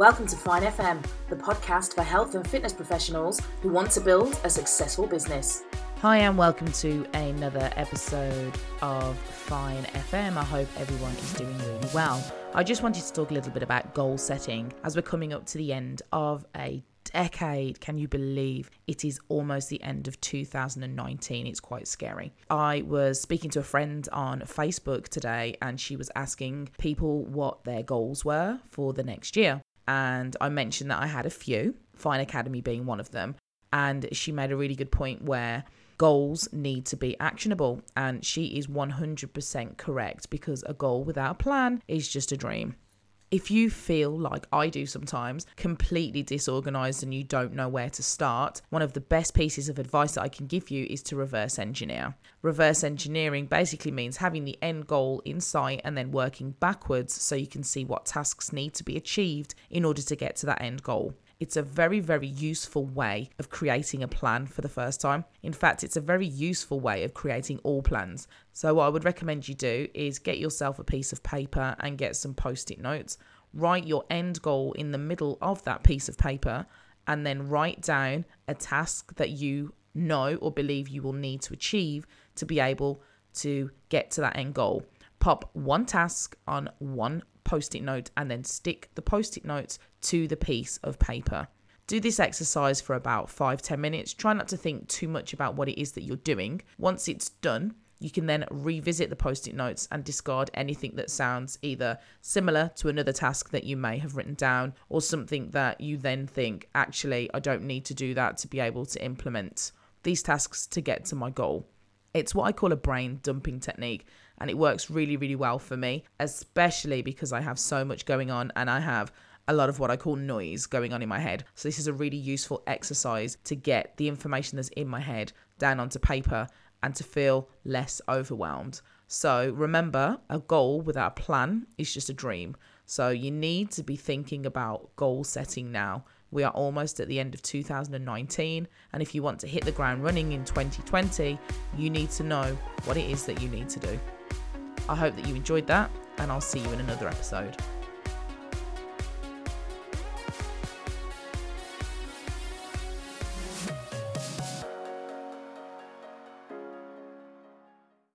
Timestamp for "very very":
61.62-62.26